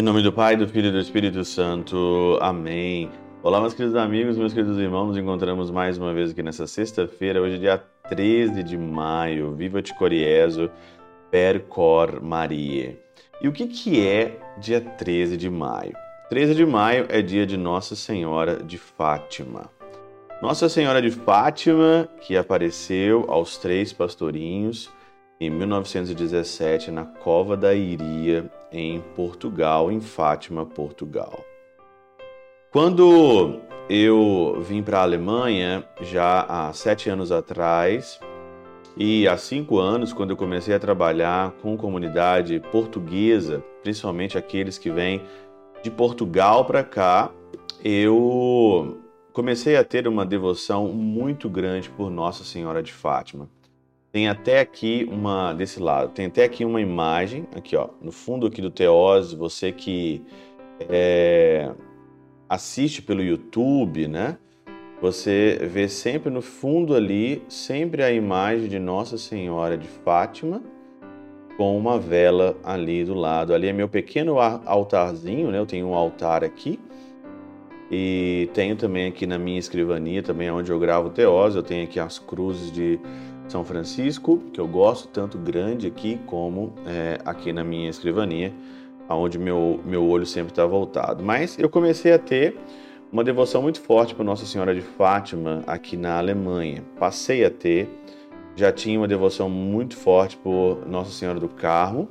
Em 0.00 0.02
nome 0.02 0.22
do 0.22 0.32
Pai, 0.32 0.56
do 0.56 0.66
Filho 0.66 0.88
e 0.88 0.92
do 0.92 0.98
Espírito 0.98 1.44
Santo. 1.44 2.38
Amém. 2.40 3.10
Olá, 3.42 3.60
meus 3.60 3.74
queridos 3.74 3.94
amigos, 3.94 4.38
meus 4.38 4.54
queridos 4.54 4.78
irmãos. 4.78 5.08
Nos 5.08 5.18
encontramos 5.18 5.70
mais 5.70 5.98
uma 5.98 6.14
vez 6.14 6.30
aqui 6.30 6.42
nessa 6.42 6.66
sexta-feira, 6.66 7.38
hoje 7.42 7.58
dia 7.58 7.76
13 8.08 8.62
de 8.62 8.78
maio. 8.78 9.54
Viva 9.54 9.82
te 9.82 9.94
Coriezo, 9.94 10.70
per 11.30 11.64
cor 11.64 12.22
Marie. 12.22 12.96
E 13.42 13.48
o 13.48 13.52
que, 13.52 13.66
que 13.66 14.08
é 14.08 14.38
dia 14.56 14.80
13 14.80 15.36
de 15.36 15.50
maio? 15.50 15.92
13 16.30 16.54
de 16.54 16.64
maio 16.64 17.04
é 17.10 17.20
dia 17.20 17.44
de 17.44 17.58
Nossa 17.58 17.94
Senhora 17.94 18.56
de 18.56 18.78
Fátima. 18.78 19.68
Nossa 20.42 20.70
Senhora 20.70 21.02
de 21.02 21.10
Fátima, 21.10 22.08
que 22.22 22.34
apareceu 22.34 23.26
aos 23.28 23.58
três 23.58 23.92
pastorinhos 23.92 24.90
em 25.38 25.50
1917 25.50 26.90
na 26.90 27.04
Cova 27.04 27.58
da 27.58 27.74
Iria, 27.74 28.50
em 28.72 29.02
Portugal, 29.14 29.92
em 29.92 30.00
Fátima, 30.00 30.64
Portugal. 30.64 31.44
Quando 32.72 33.60
eu 33.90 34.62
vim 34.62 34.82
para 34.82 35.00
a 35.00 35.02
Alemanha, 35.02 35.84
já 36.00 36.46
há 36.48 36.72
sete 36.72 37.10
anos 37.10 37.30
atrás, 37.30 38.18
e 38.96 39.28
há 39.28 39.36
cinco 39.36 39.78
anos, 39.78 40.10
quando 40.10 40.30
eu 40.30 40.38
comecei 40.38 40.74
a 40.74 40.80
trabalhar 40.80 41.50
com 41.60 41.76
comunidade 41.76 42.60
portuguesa, 42.72 43.62
principalmente 43.82 44.38
aqueles 44.38 44.78
que 44.78 44.90
vêm 44.90 45.20
de 45.82 45.90
Portugal 45.90 46.64
para 46.64 46.82
cá, 46.82 47.30
eu 47.84 48.98
comecei 49.32 49.76
a 49.76 49.84
ter 49.84 50.06
uma 50.08 50.24
devoção 50.24 50.88
muito 50.88 51.48
grande 51.48 51.88
por 51.90 52.10
Nossa 52.10 52.44
Senhora 52.44 52.82
de 52.82 52.92
Fátima. 52.92 53.48
Tem 54.12 54.28
até 54.28 54.60
aqui 54.60 55.08
uma 55.10 55.52
desse 55.52 55.80
lado, 55.80 56.10
tem 56.12 56.26
até 56.26 56.44
aqui 56.44 56.64
uma 56.64 56.80
imagem 56.80 57.46
aqui, 57.54 57.76
ó, 57.76 57.90
no 58.02 58.10
fundo 58.10 58.46
aqui 58.46 58.60
do 58.60 58.70
Teose, 58.70 59.36
você 59.36 59.70
que 59.70 60.20
é, 60.80 61.72
assiste 62.48 63.02
pelo 63.02 63.22
YouTube, 63.22 64.08
né? 64.08 64.36
Você 65.00 65.58
vê 65.62 65.88
sempre 65.88 66.28
no 66.28 66.42
fundo 66.42 66.94
ali, 66.94 67.42
sempre 67.48 68.02
a 68.02 68.12
imagem 68.12 68.68
de 68.68 68.78
Nossa 68.78 69.16
Senhora 69.16 69.78
de 69.78 69.86
Fátima 69.86 70.60
com 71.56 71.76
uma 71.76 71.98
vela 71.98 72.56
ali 72.64 73.04
do 73.04 73.14
lado. 73.14 73.54
Ali 73.54 73.68
é 73.68 73.72
meu 73.72 73.88
pequeno 73.88 74.38
altarzinho, 74.38 75.50
né? 75.50 75.58
Eu 75.58 75.66
tenho 75.66 75.86
um 75.86 75.94
altar 75.94 76.42
aqui. 76.42 76.80
E 77.90 78.48
tenho 78.54 78.76
também 78.76 79.08
aqui 79.08 79.26
na 79.26 79.38
minha 79.38 79.58
escrivania, 79.58 80.22
também 80.22 80.48
é 80.48 80.52
onde 80.52 80.70
eu 80.70 80.78
gravo 80.78 81.10
teose, 81.10 81.56
eu 81.56 81.62
tenho 81.62 81.84
aqui 81.84 81.98
as 81.98 82.18
cruzes 82.18 82.70
de 82.70 83.00
São 83.48 83.64
Francisco, 83.64 84.38
que 84.52 84.60
eu 84.60 84.68
gosto 84.68 85.08
tanto 85.08 85.36
grande 85.36 85.86
aqui 85.88 86.20
como 86.26 86.72
é, 86.86 87.18
aqui 87.24 87.52
na 87.52 87.64
minha 87.64 87.90
escrivania, 87.90 88.52
onde 89.08 89.38
meu, 89.38 89.80
meu 89.84 90.06
olho 90.06 90.24
sempre 90.24 90.52
está 90.52 90.64
voltado. 90.64 91.24
Mas 91.24 91.58
eu 91.58 91.68
comecei 91.68 92.12
a 92.12 92.18
ter 92.18 92.56
uma 93.10 93.24
devoção 93.24 93.60
muito 93.60 93.80
forte 93.80 94.14
para 94.14 94.24
Nossa 94.24 94.46
Senhora 94.46 94.72
de 94.72 94.82
Fátima 94.82 95.64
aqui 95.66 95.96
na 95.96 96.16
Alemanha. 96.16 96.84
Passei 96.96 97.44
a 97.44 97.50
ter 97.50 97.88
já 98.56 98.70
tinha 98.70 98.98
uma 98.98 99.08
devoção 99.08 99.48
muito 99.48 99.96
forte 99.96 100.36
por 100.36 100.86
Nossa 100.86 101.10
Senhora 101.10 101.40
do 101.40 101.48
Carmo, 101.48 102.08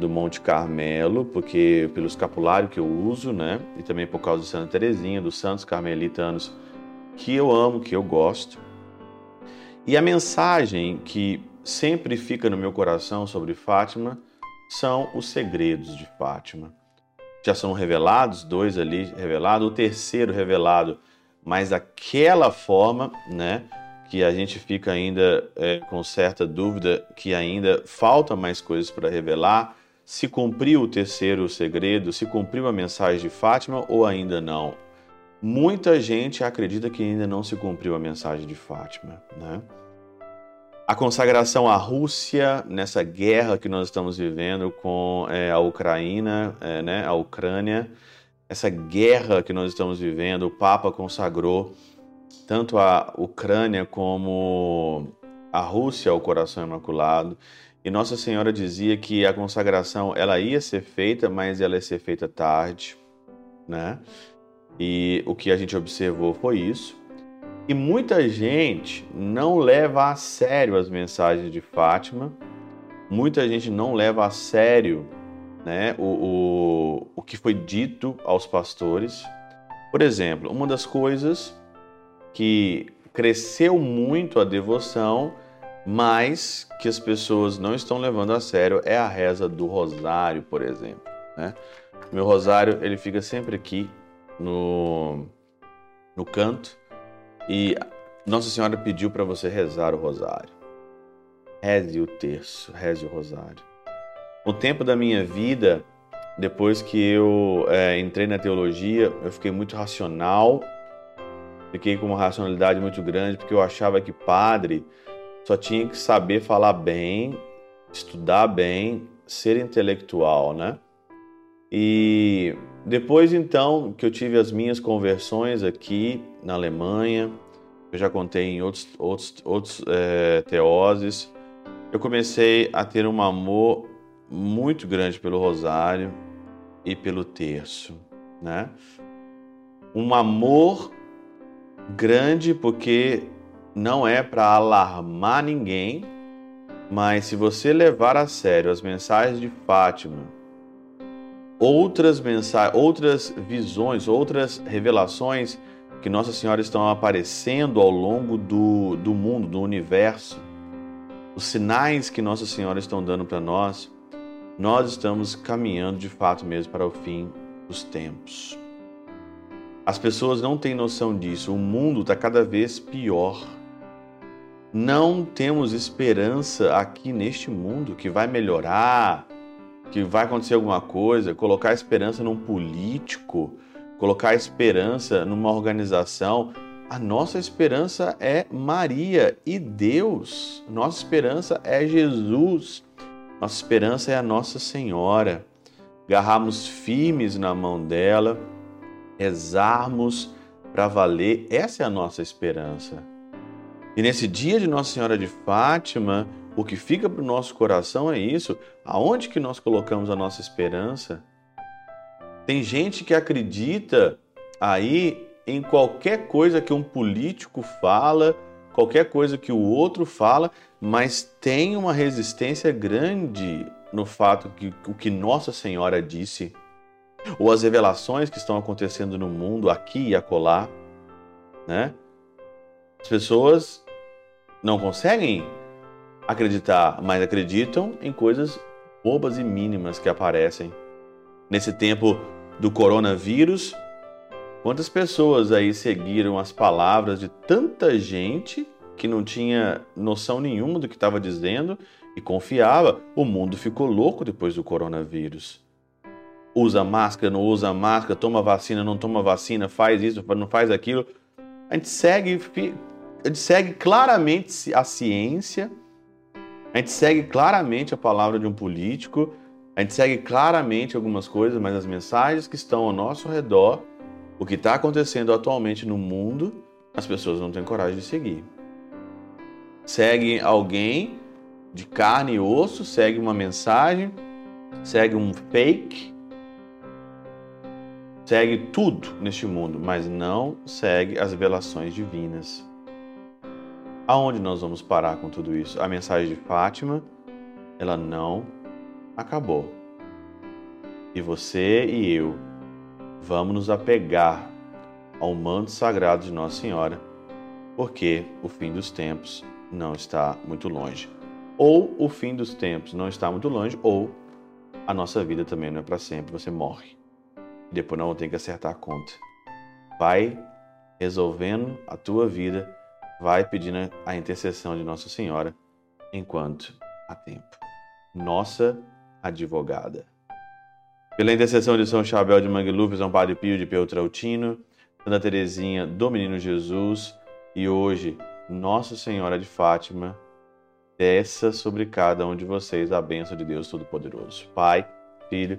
do 0.00 0.08
Monte 0.08 0.40
Carmelo, 0.40 1.24
porque 1.24 1.90
pelo 1.94 2.06
escapulário 2.06 2.68
que 2.68 2.80
eu 2.80 2.86
uso, 2.86 3.32
né? 3.32 3.60
E 3.78 3.82
também 3.82 4.06
por 4.06 4.20
causa 4.20 4.42
de 4.42 4.48
Santa 4.48 4.72
Teresinha, 4.72 5.20
dos 5.20 5.38
santos 5.38 5.64
carmelitanos 5.64 6.52
que 7.16 7.34
eu 7.34 7.52
amo, 7.52 7.80
que 7.80 7.94
eu 7.94 8.02
gosto. 8.02 8.58
E 9.86 9.96
a 9.96 10.02
mensagem 10.02 10.98
que 11.04 11.42
sempre 11.62 12.16
fica 12.16 12.48
no 12.48 12.56
meu 12.56 12.72
coração 12.72 13.26
sobre 13.26 13.54
Fátima 13.54 14.18
são 14.68 15.08
os 15.14 15.28
segredos 15.28 15.96
de 15.96 16.08
Fátima. 16.18 16.74
Já 17.44 17.54
são 17.54 17.72
revelados, 17.72 18.42
dois 18.42 18.78
ali 18.78 19.04
revelados, 19.16 19.68
o 19.68 19.70
terceiro 19.70 20.32
revelado, 20.32 20.98
mas 21.44 21.70
daquela 21.70 22.50
forma, 22.50 23.12
né? 23.30 23.64
que 24.10 24.24
a 24.24 24.32
gente 24.32 24.58
fica 24.58 24.90
ainda 24.90 25.48
é, 25.54 25.78
com 25.88 26.02
certa 26.02 26.44
dúvida 26.44 27.06
que 27.14 27.32
ainda 27.32 27.84
falta 27.86 28.34
mais 28.34 28.60
coisas 28.60 28.90
para 28.90 29.08
revelar. 29.08 29.76
Se 30.10 30.26
cumpriu 30.26 30.82
o 30.82 30.88
terceiro 30.88 31.48
segredo, 31.48 32.12
se 32.12 32.26
cumpriu 32.26 32.66
a 32.66 32.72
mensagem 32.72 33.20
de 33.20 33.30
Fátima 33.30 33.84
ou 33.88 34.04
ainda 34.04 34.40
não? 34.40 34.74
Muita 35.40 36.00
gente 36.00 36.42
acredita 36.42 36.90
que 36.90 37.00
ainda 37.00 37.28
não 37.28 37.44
se 37.44 37.54
cumpriu 37.54 37.94
a 37.94 37.98
mensagem 38.00 38.44
de 38.44 38.56
Fátima, 38.56 39.22
né? 39.40 39.62
A 40.84 40.96
consagração 40.96 41.68
à 41.68 41.76
Rússia 41.76 42.64
nessa 42.68 43.04
guerra 43.04 43.56
que 43.56 43.68
nós 43.68 43.86
estamos 43.86 44.18
vivendo 44.18 44.72
com 44.82 45.28
é, 45.30 45.52
a 45.52 45.60
Ucrânia, 45.60 46.56
é, 46.60 46.82
né, 46.82 47.06
a 47.06 47.12
Ucrânia, 47.12 47.88
essa 48.48 48.68
guerra 48.68 49.44
que 49.44 49.52
nós 49.52 49.70
estamos 49.70 50.00
vivendo, 50.00 50.42
o 50.42 50.50
Papa 50.50 50.90
consagrou 50.90 51.72
tanto 52.48 52.78
a 52.78 53.14
Ucrânia 53.16 53.86
como 53.86 55.06
a 55.52 55.60
Rússia 55.60 56.10
ao 56.10 56.20
coração 56.20 56.64
imaculado. 56.64 57.36
E 57.84 57.90
Nossa 57.90 58.16
Senhora 58.16 58.52
dizia 58.52 58.96
que 58.96 59.24
a 59.24 59.32
consagração 59.32 60.14
ela 60.14 60.38
ia 60.38 60.60
ser 60.60 60.82
feita, 60.82 61.30
mas 61.30 61.60
ela 61.60 61.74
ia 61.74 61.80
ser 61.80 61.98
feita 61.98 62.28
tarde, 62.28 62.96
né? 63.66 63.98
E 64.78 65.22
o 65.26 65.34
que 65.34 65.50
a 65.50 65.56
gente 65.56 65.76
observou 65.76 66.34
foi 66.34 66.58
isso. 66.58 66.98
E 67.68 67.74
muita 67.74 68.28
gente 68.28 69.06
não 69.14 69.58
leva 69.58 70.10
a 70.10 70.16
sério 70.16 70.76
as 70.76 70.88
mensagens 70.90 71.52
de 71.52 71.60
Fátima, 71.60 72.32
muita 73.08 73.46
gente 73.48 73.70
não 73.70 73.94
leva 73.94 74.26
a 74.26 74.30
sério 74.30 75.06
né, 75.64 75.94
o, 75.98 76.04
o, 76.04 77.06
o 77.16 77.22
que 77.22 77.36
foi 77.36 77.54
dito 77.54 78.16
aos 78.24 78.46
pastores. 78.46 79.24
Por 79.90 80.02
exemplo, 80.02 80.50
uma 80.50 80.66
das 80.66 80.86
coisas 80.86 81.58
que 82.32 82.86
cresceu 83.20 83.78
muito 83.78 84.40
a 84.40 84.44
devoção, 84.44 85.34
mas 85.84 86.66
que 86.80 86.88
as 86.88 86.98
pessoas 86.98 87.58
não 87.58 87.74
estão 87.74 87.98
levando 87.98 88.32
a 88.32 88.40
sério 88.40 88.80
é 88.82 88.96
a 88.96 89.06
reza 89.06 89.46
do 89.46 89.66
rosário, 89.66 90.40
por 90.40 90.62
exemplo. 90.62 91.02
Né? 91.36 91.52
Meu 92.10 92.24
rosário 92.24 92.78
ele 92.80 92.96
fica 92.96 93.20
sempre 93.20 93.54
aqui 93.54 93.90
no, 94.38 95.26
no 96.16 96.24
canto 96.24 96.78
e 97.46 97.76
Nossa 98.24 98.48
Senhora 98.48 98.74
pediu 98.78 99.10
para 99.10 99.22
você 99.22 99.50
rezar 99.50 99.94
o 99.94 99.98
rosário. 99.98 100.54
Reze 101.62 102.00
o 102.00 102.06
terço, 102.06 102.72
reze 102.72 103.04
o 103.04 103.08
rosário. 103.10 103.62
O 104.46 104.54
tempo 104.54 104.82
da 104.82 104.96
minha 104.96 105.26
vida, 105.26 105.84
depois 106.38 106.80
que 106.80 106.98
eu 106.98 107.66
é, 107.68 107.98
entrei 107.98 108.26
na 108.26 108.38
teologia, 108.38 109.12
eu 109.22 109.30
fiquei 109.30 109.50
muito 109.50 109.76
racional 109.76 110.62
Fiquei 111.70 111.96
com 111.96 112.06
uma 112.06 112.18
racionalidade 112.18 112.80
muito 112.80 113.02
grande 113.02 113.36
porque 113.36 113.54
eu 113.54 113.60
achava 113.60 114.00
que 114.00 114.12
padre 114.12 114.84
só 115.44 115.56
tinha 115.56 115.86
que 115.88 115.96
saber 115.96 116.40
falar 116.40 116.72
bem, 116.72 117.38
estudar 117.92 118.46
bem, 118.48 119.08
ser 119.26 119.56
intelectual, 119.56 120.52
né? 120.52 120.78
E 121.70 122.56
depois 122.84 123.32
então 123.32 123.92
que 123.96 124.04
eu 124.04 124.10
tive 124.10 124.36
as 124.36 124.50
minhas 124.50 124.80
conversões 124.80 125.62
aqui 125.62 126.22
na 126.42 126.54
Alemanha, 126.54 127.30
eu 127.92 127.98
já 127.98 128.10
contei 128.10 128.44
em 128.44 128.62
outros, 128.62 128.88
outros, 128.98 129.34
outros 129.44 129.84
é, 129.86 130.42
teoses, 130.42 131.32
eu 131.92 131.98
comecei 131.98 132.68
a 132.72 132.84
ter 132.84 133.06
um 133.06 133.22
amor 133.22 133.88
muito 134.28 134.86
grande 134.86 135.18
pelo 135.18 135.38
rosário 135.38 136.12
e 136.84 136.94
pelo 136.94 137.24
terço, 137.24 137.98
né? 138.40 138.70
Um 139.94 140.14
amor 140.14 140.92
grande 141.96 142.54
porque 142.54 143.24
não 143.74 144.06
é 144.06 144.22
para 144.22 144.44
alarmar 144.44 145.42
ninguém, 145.42 146.04
mas 146.90 147.26
se 147.26 147.36
você 147.36 147.72
levar 147.72 148.16
a 148.16 148.26
sério 148.26 148.70
as 148.70 148.82
mensagens 148.82 149.40
de 149.40 149.50
Fátima, 149.66 150.18
outras 151.58 152.20
mensagens, 152.20 152.74
outras 152.74 153.34
visões, 153.48 154.08
outras 154.08 154.62
revelações 154.66 155.58
que 156.02 156.08
Nossa 156.08 156.32
Senhora 156.32 156.60
estão 156.60 156.88
aparecendo 156.88 157.80
ao 157.80 157.90
longo 157.90 158.36
do, 158.36 158.96
do 158.96 159.12
mundo, 159.12 159.46
do 159.46 159.60
universo, 159.60 160.40
os 161.36 161.44
sinais 161.44 162.10
que 162.10 162.22
Nossa 162.22 162.46
Senhora 162.46 162.78
estão 162.78 163.04
dando 163.04 163.24
para 163.24 163.40
nós, 163.40 163.90
nós 164.58 164.90
estamos 164.90 165.34
caminhando 165.34 165.98
de 165.98 166.08
fato 166.08 166.44
mesmo 166.44 166.72
para 166.72 166.86
o 166.86 166.90
fim 166.90 167.30
dos 167.68 167.82
tempos. 167.82 168.58
As 169.84 169.98
pessoas 169.98 170.42
não 170.42 170.58
têm 170.58 170.74
noção 170.74 171.16
disso. 171.16 171.54
O 171.54 171.58
mundo 171.58 172.02
está 172.02 172.14
cada 172.14 172.44
vez 172.44 172.78
pior. 172.78 173.42
Não 174.72 175.24
temos 175.24 175.72
esperança 175.72 176.76
aqui 176.76 177.12
neste 177.12 177.50
mundo 177.50 177.96
que 177.96 178.08
vai 178.08 178.26
melhorar, 178.26 179.26
que 179.90 180.02
vai 180.04 180.24
acontecer 180.24 180.54
alguma 180.54 180.80
coisa. 180.80 181.34
Colocar 181.34 181.72
esperança 181.72 182.22
num 182.22 182.36
político, 182.36 183.54
colocar 183.98 184.34
esperança 184.34 185.24
numa 185.24 185.50
organização. 185.50 186.52
A 186.88 186.98
nossa 186.98 187.38
esperança 187.38 188.16
é 188.20 188.46
Maria 188.50 189.38
e 189.46 189.58
Deus. 189.58 190.62
Nossa 190.68 190.98
esperança 190.98 191.60
é 191.64 191.86
Jesus. 191.86 192.84
Nossa 193.40 193.54
esperança 193.54 194.12
é 194.12 194.16
a 194.16 194.22
Nossa 194.22 194.58
Senhora. 194.58 195.46
Garrarmos 196.06 196.66
firmes 196.66 197.38
na 197.38 197.54
mão 197.54 197.84
dela, 197.84 198.38
rezarmos 199.20 200.34
para 200.72 200.88
valer, 200.88 201.46
essa 201.50 201.82
é 201.82 201.86
a 201.86 201.90
nossa 201.90 202.22
esperança. 202.22 203.04
E 203.94 204.00
nesse 204.00 204.26
dia 204.26 204.58
de 204.58 204.66
Nossa 204.66 204.94
Senhora 204.94 205.18
de 205.18 205.26
Fátima, 205.26 206.26
o 206.56 206.64
que 206.64 206.74
fica 206.74 207.10
para 207.10 207.20
o 207.20 207.26
nosso 207.26 207.54
coração 207.54 208.10
é 208.10 208.18
isso: 208.18 208.58
aonde 208.82 209.28
que 209.28 209.38
nós 209.38 209.60
colocamos 209.60 210.08
a 210.08 210.16
nossa 210.16 210.40
esperança? 210.40 211.22
Tem 212.46 212.62
gente 212.62 213.04
que 213.04 213.12
acredita 213.12 214.18
aí 214.58 215.28
em 215.46 215.60
qualquer 215.60 216.26
coisa 216.26 216.62
que 216.62 216.72
um 216.72 216.82
político 216.82 217.60
fala, 217.60 218.34
qualquer 218.72 219.10
coisa 219.10 219.36
que 219.36 219.52
o 219.52 219.60
outro 219.60 220.06
fala, 220.06 220.50
mas 220.80 221.22
tem 221.42 221.76
uma 221.76 221.92
resistência 221.92 222.72
grande 222.72 223.66
no 223.92 224.06
fato 224.06 224.48
que 224.56 224.72
o 224.86 224.94
que 224.94 225.10
Nossa 225.10 225.52
Senhora 225.52 226.00
disse, 226.00 226.54
ou 227.38 227.50
as 227.50 227.62
revelações 227.62 228.30
que 228.30 228.38
estão 228.38 228.56
acontecendo 228.56 229.18
no 229.18 229.28
mundo 229.28 229.70
aqui 229.70 230.08
e 230.08 230.14
acolá, 230.14 230.68
né? 231.66 231.94
As 233.00 233.08
pessoas 233.08 233.84
não 234.62 234.78
conseguem 234.78 235.44
acreditar, 236.28 237.00
mas 237.02 237.22
acreditam 237.22 237.94
em 238.02 238.12
coisas 238.12 238.60
bobas 239.02 239.38
e 239.38 239.44
mínimas 239.44 239.98
que 239.98 240.08
aparecem. 240.08 240.72
Nesse 241.48 241.72
tempo 241.72 242.18
do 242.58 242.70
coronavírus, 242.70 243.74
quantas 244.62 244.88
pessoas 244.88 245.50
aí 245.50 245.72
seguiram 245.72 246.38
as 246.38 246.52
palavras 246.52 247.18
de 247.18 247.28
tanta 247.28 247.98
gente 247.98 248.68
que 248.96 249.08
não 249.08 249.24
tinha 249.24 249.80
noção 249.96 250.40
nenhuma 250.40 250.78
do 250.78 250.86
que 250.86 250.94
estava 250.94 251.18
dizendo 251.18 251.78
e 252.14 252.20
confiava? 252.20 253.00
O 253.16 253.24
mundo 253.24 253.56
ficou 253.56 253.86
louco 253.86 254.24
depois 254.24 254.54
do 254.54 254.62
coronavírus. 254.62 255.60
Usa 256.54 256.82
máscara, 256.82 257.30
não 257.32 257.40
usa 257.40 257.72
máscara, 257.72 258.16
toma 258.16 258.42
vacina, 258.42 258.82
não 258.82 258.96
toma 258.96 259.22
vacina, 259.22 259.68
faz 259.68 260.02
isso, 260.02 260.24
não 260.36 260.48
faz 260.48 260.70
aquilo. 260.70 261.06
A 261.68 261.74
gente 261.74 261.88
segue, 261.88 262.40
a 263.24 263.28
gente 263.28 263.38
segue 263.38 263.74
claramente 263.74 264.74
a 264.74 264.82
ciência 264.82 265.70
a 266.72 266.78
gente 266.78 266.90
segue 266.90 267.24
claramente 267.24 267.92
a 267.92 267.96
palavra 267.96 268.38
de 268.38 268.46
um 268.46 268.52
político, 268.52 269.34
a 269.74 269.80
gente 269.80 269.92
segue 269.92 270.18
claramente 270.18 270.94
algumas 270.94 271.26
coisas, 271.26 271.60
mas 271.60 271.74
as 271.74 271.84
mensagens 271.84 272.46
que 272.46 272.54
estão 272.54 272.84
ao 272.84 272.92
nosso 272.92 273.28
redor, 273.28 273.82
o 274.38 274.46
que 274.46 274.54
está 274.54 274.74
acontecendo 274.74 275.32
atualmente 275.32 275.86
no 275.86 275.98
mundo, 275.98 276.64
as 276.94 277.06
pessoas 277.06 277.40
não 277.40 277.50
têm 277.50 277.64
coragem 277.64 277.96
de 277.96 278.02
seguir. 278.02 278.44
Segue 279.84 280.38
alguém 280.38 281.18
de 281.74 281.86
carne 281.86 282.34
e 282.34 282.40
osso, 282.40 282.84
segue 282.84 283.18
uma 283.18 283.34
mensagem, 283.34 284.12
segue 284.84 285.16
um 285.16 285.32
fake, 285.50 286.14
segue 288.30 288.58
tudo 288.68 289.12
neste 289.20 289.44
mundo, 289.44 289.80
mas 289.80 290.06
não 290.06 290.56
segue 290.64 291.18
as 291.18 291.32
revelações 291.32 291.92
divinas. 291.92 292.64
Aonde 294.06 294.38
nós 294.38 294.60
vamos 294.60 294.80
parar 294.80 295.16
com 295.16 295.28
tudo 295.28 295.56
isso? 295.56 295.82
A 295.82 295.88
mensagem 295.88 296.28
de 296.28 296.36
Fátima, 296.36 297.02
ela 297.76 297.96
não 297.96 298.46
acabou. 299.16 299.72
E 301.12 301.20
você 301.20 301.84
e 301.86 302.14
eu 302.14 302.38
vamos 303.20 303.52
nos 303.52 303.68
apegar 303.68 304.48
ao 305.18 305.34
manto 305.34 305.72
sagrado 305.72 306.22
de 306.22 306.32
Nossa 306.32 306.60
Senhora, 306.60 307.00
porque 307.74 308.24
o 308.44 308.48
fim 308.48 308.72
dos 308.72 308.92
tempos 308.92 309.44
não 309.72 309.92
está 309.92 310.38
muito 310.46 310.68
longe. 310.68 311.10
Ou 311.58 311.96
o 311.98 312.08
fim 312.08 312.36
dos 312.36 312.54
tempos 312.54 312.94
não 312.94 313.08
está 313.08 313.28
muito 313.28 313.48
longe, 313.48 313.76
ou 313.82 314.08
a 314.86 314.94
nossa 314.94 315.24
vida 315.24 315.44
também 315.44 315.72
não 315.72 315.80
é 315.80 315.82
para 315.82 315.98
sempre, 315.98 316.30
você 316.30 316.48
morre. 316.48 316.99
Depois 317.70 317.98
não 317.98 318.14
tem 318.14 318.28
que 318.28 318.36
acertar 318.36 318.72
a 318.72 318.74
conta. 318.74 319.12
Vai 319.98 320.38
resolvendo 320.98 321.78
a 321.86 321.96
tua 321.96 322.26
vida 322.26 322.76
vai 323.20 323.44
pedindo 323.44 323.90
a 324.06 324.16
intercessão 324.16 324.76
de 324.76 324.82
Nossa 324.82 325.08
Senhora 325.08 325.54
enquanto 326.12 326.74
há 327.06 327.14
tempo. 327.14 327.58
Nossa 328.14 328.78
advogada. 329.22 330.06
Pela 331.16 331.32
intercessão 331.32 331.76
de 331.76 331.86
São 331.86 332.02
Chabel 332.02 332.40
de 332.40 332.48
Mangluf, 332.48 332.96
São 332.96 333.10
Padre 333.10 333.34
Pio 333.34 333.58
de 333.58 333.66
Peltrautina, 333.66 334.56
Santa 335.04 335.20
Teresinha 335.20 335.86
do 335.86 336.10
Menino 336.10 336.38
Jesus 336.38 337.14
e 337.54 337.68
hoje 337.68 338.16
Nossa 338.48 338.96
Senhora 338.96 339.38
de 339.38 339.44
Fátima, 339.44 340.18
desça 340.98 341.52
sobre 341.52 341.84
cada 341.86 342.26
um 342.26 342.34
de 342.34 342.44
vocês 342.44 342.90
a 342.90 343.02
bênção 343.02 343.36
de 343.36 343.44
Deus 343.44 343.68
Todo-Poderoso. 343.68 344.48
Pai, 344.54 344.88
Filho 345.28 345.58